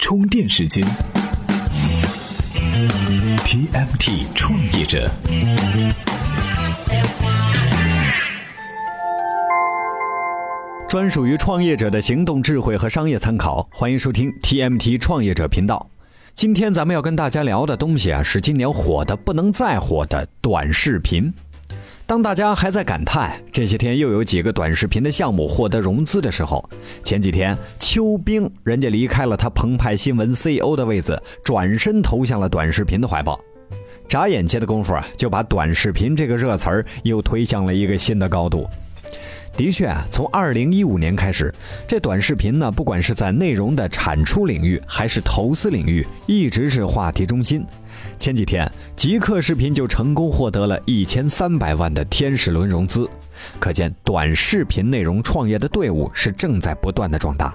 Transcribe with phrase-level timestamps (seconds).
[0.00, 0.84] 充电时间
[3.44, 5.08] ，TMT 创业者，
[10.88, 13.68] 专属于创业者的行动智慧和商业参考。
[13.70, 15.90] 欢迎收听 TMT 创业者频道。
[16.34, 21.32] 今天咱们要跟大家聊的东西啊，是今年火的不能再火的短视频。
[22.10, 26.68] 当大家还在感叹这些天又有几个短视频的项目获得融资的时候，
[27.04, 33.38] 前几天邱冰人家离开了他澎湃新闻 CEO 的位子，转身投向了短视频的怀抱。
[34.08, 38.66] 眨眼间的功夫啊，就把短视频这个热词儿又推向了一个新的高度。
[39.56, 41.52] 的确啊，从二零一五年开始，
[41.86, 47.64] 这短视频呢，不管是在内容的产出领域，还是投资领域，一直是话题中心。
[48.18, 53.08] 前几天，极客视频就成功获得了一千三百万的天使轮融资，
[53.58, 57.54] 可见短视频内容创业的队伍是正在不断的壮大。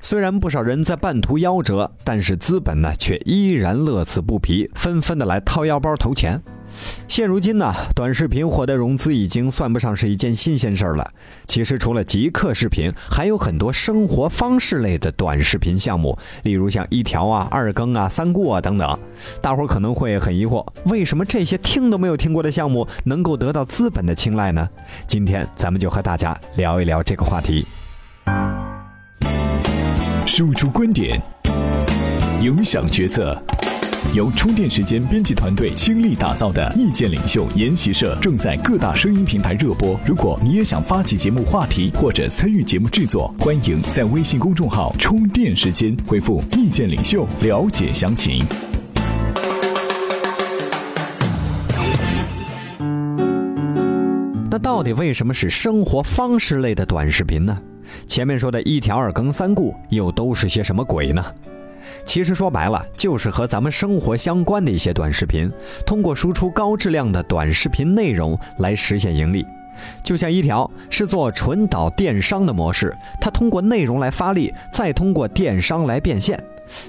[0.00, 6.40] 虽然不少人在半途夭折，但是资本呢却依然乐此不疲，纷纷的来掏腰包投钱。
[7.08, 11.10] 现如今呢，短视频获得融资已经算不上是一件新鲜事儿了。
[11.46, 18.98] 其实除了极客视频，还有很多生活方式类的短视频项目，例如像一条啊、二更啊、三顾啊等等。
[19.40, 24.68] 大伙儿可能会很疑惑，为什么这些听都没有听过的项目能够得到资本的青睐呢？
[25.06, 27.66] 今天咱们就和大家聊一聊这个话题。
[30.26, 31.20] 输出观点，
[32.40, 33.36] 影响决策。
[34.14, 39.98] 由充电时间编辑团队倾力打造的意见领袖研习社正在各大声音平台热播。
[40.04, 48.44] 如果你也想发起节目话题或者参与节目制作，欢迎在微信公众号“充电时间”回复“意见领袖”了解详情。
[54.50, 57.56] 那到底为什么是生活方式类的短视频呢？
[58.06, 61.24] 前面说的一条二更三顾又都是些什么鬼呢？
[62.04, 65.50] 其实说白了，就是和咱们生活相关的一些短视频，
[65.86, 69.44] 通过输出高质量的短视频内容来实现盈利。
[70.02, 76.38] 就像一条是做纯导电商的模式，它通过内容来发力，再通过电商来变现。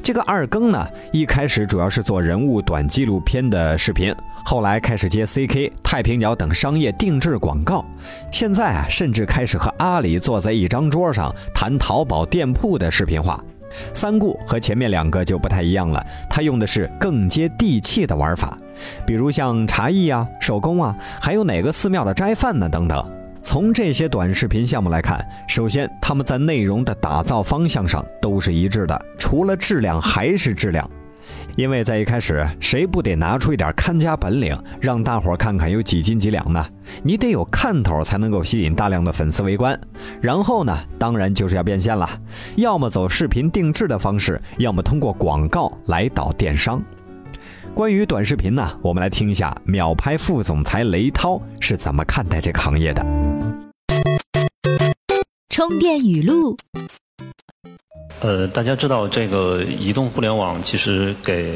[0.03, 4.13] 这个二更呢，一开始主要是做人物短纪录片的视频，
[4.43, 7.85] 后来开始接 CK、太平鸟等商业定制广告，
[8.31, 13.41] 现在啊，甚至开始和阿里坐在一张桌上谈淘宝店铺的视频化。
[13.93, 18.57] 三顾和前面两个就不太一样了，它用的是更接地气的玩法，
[19.05, 23.03] 比如像茶艺啊、手工啊，还有哪个寺庙的斋饭呢等等。
[23.41, 30.87] 从这些短视频项目来看，首先他们在内容的打造方向上都是一致的，除了质量还是质量。
[31.55, 36.65] 因为在一开始，谁不得拿出一点看家本领，让大伙儿看看有几斤几两呢？
[37.03, 39.79] 你得有看头，才能够吸引大量的粉丝围观。
[40.21, 42.09] 然后呢，当然就是要变现了，
[42.55, 46.81] 要么走视频定制的方式，要么通过广告来导电商。
[47.73, 53.05] 关于短视频呢，我们来听一下秒拍副总裁雷涛是怎么看待这个行业的。
[55.49, 56.57] 充电语录。
[58.21, 61.53] 呃，大家知道这个移动互联网其实给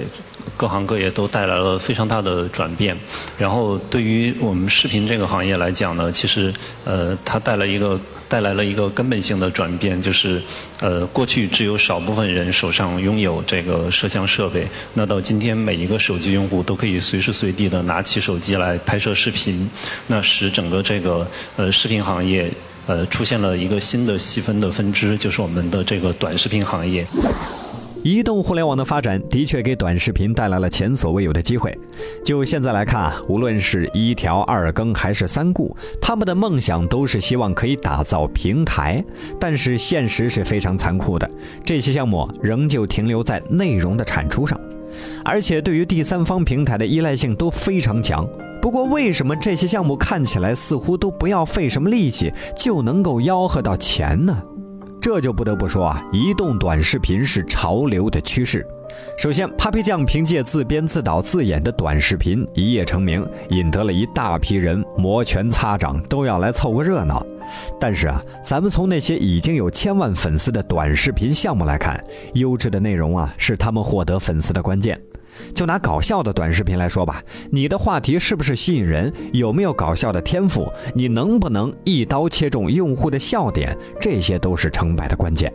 [0.56, 2.98] 各行各业都带来了非常大的转变。
[3.38, 6.54] 然后对于我们视频这个行业来讲呢，其实
[6.86, 8.00] 呃，它带来一个
[8.30, 10.42] 带来了一个根本性的转变，就是
[10.80, 19.70] 呃，过去只有少部分人手上拥有这个摄像设备，那到今天每一个手机用户都可以随时随地的拿起手机来拍摄视频，
[20.08, 21.28] 那使整个这个
[21.58, 22.50] 呃视频行业。
[22.88, 27.06] 呃，出现了一个新的细分的分支，就是我们的这个短视频行业。
[28.04, 31.74] 移动互联网的发展的确给短视频带来了前所未有的机会。
[32.26, 39.02] 就现在来看啊，无论是一条、二更还是三顾，他们的梦想都是希望可以打造平台。
[39.40, 41.26] 但是现实是非常残酷的，
[41.64, 44.60] 这些项目仍旧停留在内容的产出上，
[45.24, 48.28] 而且对于第三方平台的依赖性都非常强。
[48.64, 54.42] 不过，为什么这些项目看起来似乎都不要费什么力气就能够吆喝到钱呢？
[55.02, 58.66] 这就不得不说啊，移动短视频是潮流的趋势。
[59.18, 67.22] 首先，Papi 酱凭借自编自导自演的短视频一夜成名，引得了一大批人摩拳擦掌，都要来凑个热闹。
[67.78, 72.02] 但是啊，咱们从那些已经有千万粉丝的短视频项目来看，
[72.36, 74.98] 优质的内容啊，是他们获得粉丝的关键。
[75.54, 79.12] 就拿搞笑的短视频来说吧，你的话题是不是吸引人？
[79.32, 80.72] 有没有搞笑的天赋？
[80.94, 83.78] 你能不能一刀切中用户的笑点？
[84.00, 85.52] 这些都是成败的关键。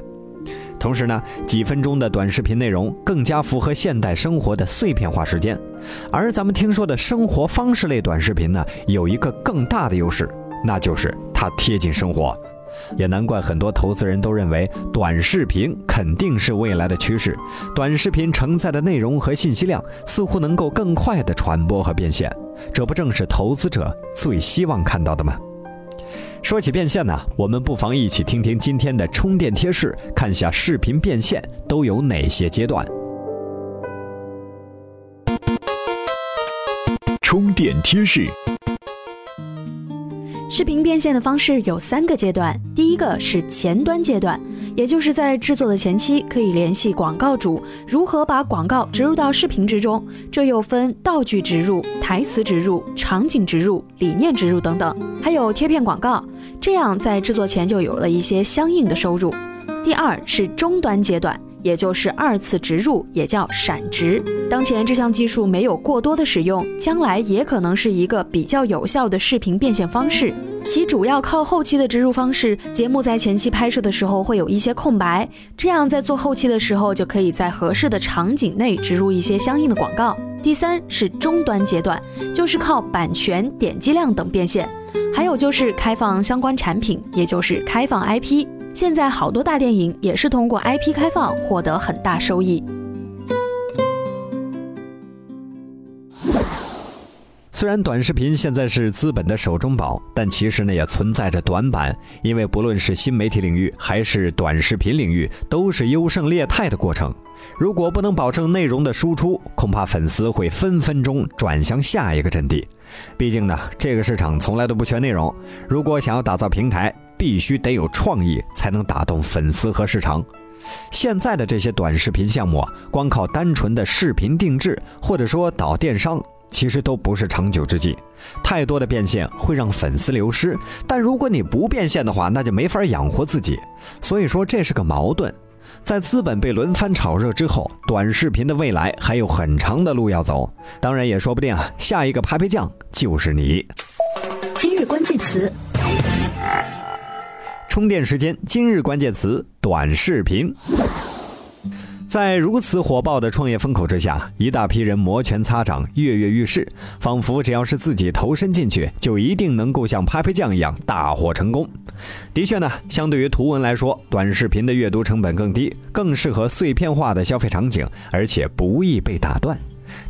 [0.78, 5.58] 同时呢，几分钟的短视频内容更加符合现代生活的碎片化时间。
[6.10, 10.28] 而咱们听说的生活方式类短视频呢，有一个更大的优势，
[10.64, 12.38] 那就是它贴近生活。
[12.96, 17.36] 也难怪很多投资人都认为短视频肯定是未来的趋势。
[17.74, 22.30] 短视频承载的内容和信息量似乎能够更快的传播和变现，
[22.72, 25.36] 这不正是投资者最希望看到的吗？
[26.42, 32.86] 说起变现呢，我们不妨一起听听今天的充电贴士，看下视频变现都有哪些阶段。
[37.20, 38.26] 充电贴士。
[40.50, 44.40] 视频变现的方式有三个阶段，第一个是前端阶段，
[44.74, 50.02] 也就是在制作的前期，可以联系广告主如何把广告植入到视频之中，
[50.32, 56.24] 这又分道具植入、台词植入、场景植入、理念植入等等，还有贴片广告，
[56.58, 59.30] 这样在制作前就有了一些相应的收入。
[59.84, 61.38] 第二是终端阶段。
[61.62, 64.22] 也就是二次植入，也叫闪植。
[64.48, 70.32] 当前这项技术没有过多的使用，将来也可能是一个比较有效的视频变现方式。
[70.62, 80.16] 其主要靠后期的植入方式，节目在前期拍摄的时候会有一些空白，这样在做后期的时候，就可以在合适的场景内植入一些相应的广告。
[80.42, 82.00] 第三是终端阶段，
[82.34, 84.68] 就是靠版权、点击量等变现，
[85.14, 88.57] 还有就是开放相关产品，也就是开放 IP。
[88.74, 92.62] 现在好多大电影也是通过 IP 开放获得很大收益。
[97.50, 101.92] 虽然短视频现在是资本的手中宝，但其实呢也存在着短板。
[102.22, 107.12] 因为不论是新媒体领域还是短视频领域，都是优胜劣汰的过程。
[107.58, 112.64] 如果不能保证内容的输出，恐怕粉丝会分分钟转向下一个阵地。
[113.16, 115.34] 毕竟呢，这个市场从来都不缺内容。
[115.68, 120.24] 如果想要打造平台，必须得有创意，才能打动粉丝和市场。
[120.90, 127.96] 现在的这些短视频项目，光靠单纯的视频定制，或者说导电商，其实都不是长久之计。
[128.44, 133.58] 太多的变现会让粉丝流失，但如果你不变现的话，那就没法养活自己。
[134.02, 135.34] 所以说这是个矛盾。
[135.84, 140.52] 在资本被轮番炒热之后，短视频的未来还有很长的路要走。
[140.80, 143.66] 当然也说不定啊，下一个拍拍酱就是你。
[144.58, 145.50] 今日关键词。
[147.78, 150.52] 充电时间，今日关键词：短视频。
[152.08, 156.66] 在如此火爆的创业风口之下，一大批人摩拳擦掌、跃跃欲试，
[156.98, 161.70] 仿佛只要是自己投身进去，就一定能够像拍拍酱一样大获成功。
[162.34, 169.56] 的确呢，相对于图文来说，短视频的阅读成本更低，更适合碎片化的消费场景，而且不易被打断。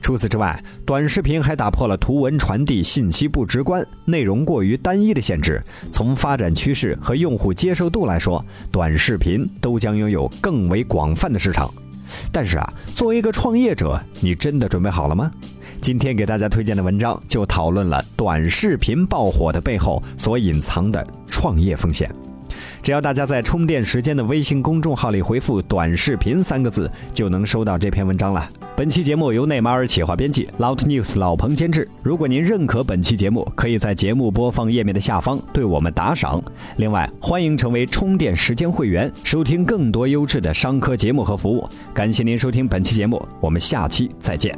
[0.01, 5.63] 除此之外，短视频还打破了图文传递信息不直观、内容过于单一的限制。
[5.93, 11.73] 从发展趋势和用户接受度来说，短视频都将拥有更为广泛的市场。
[12.33, 15.31] 但是啊，作为一个创业者，你真的准备好了吗？
[15.81, 22.13] 今天给大家推荐的文章就讨论了短视频爆火的背后所隐藏的创业风险。
[22.83, 28.49] 只要大家在充电时间的微信公众号里回复“短视频”三个字，就能收到这篇文章了。
[28.77, 31.89] 本期节目由内马尔企划编辑，Loud News 老彭监制。
[32.03, 36.41] 如果您认可本期节目，可以在节目播放页面的下方对我们打赏。
[36.77, 41.69] 另外，欢迎成为充电时间会员，收听更多优质的商科节目和服务。
[41.93, 44.57] 感谢您收听本期节目，我们下期再见。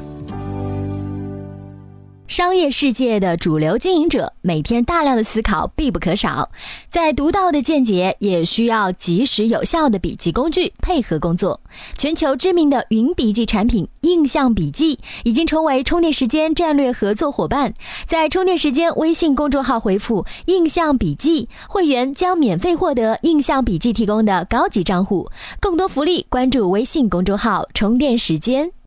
[2.30, 6.48] 商业世界的主流经营者每天大量的思考必不可少，
[6.88, 11.60] 在独到的见解也需要及时有效的笔记工具配合工作。
[11.98, 17.74] 全球知名的云笔记产品印象笔记已经成为充电时间战略合作伙伴，
[18.06, 25.28] 在充电时间微信公众号回复“印象笔记”，会员将免费获得印象笔记提供的高级账户。
[25.58, 28.70] 更多福利，关注微信公众号“充电时间”。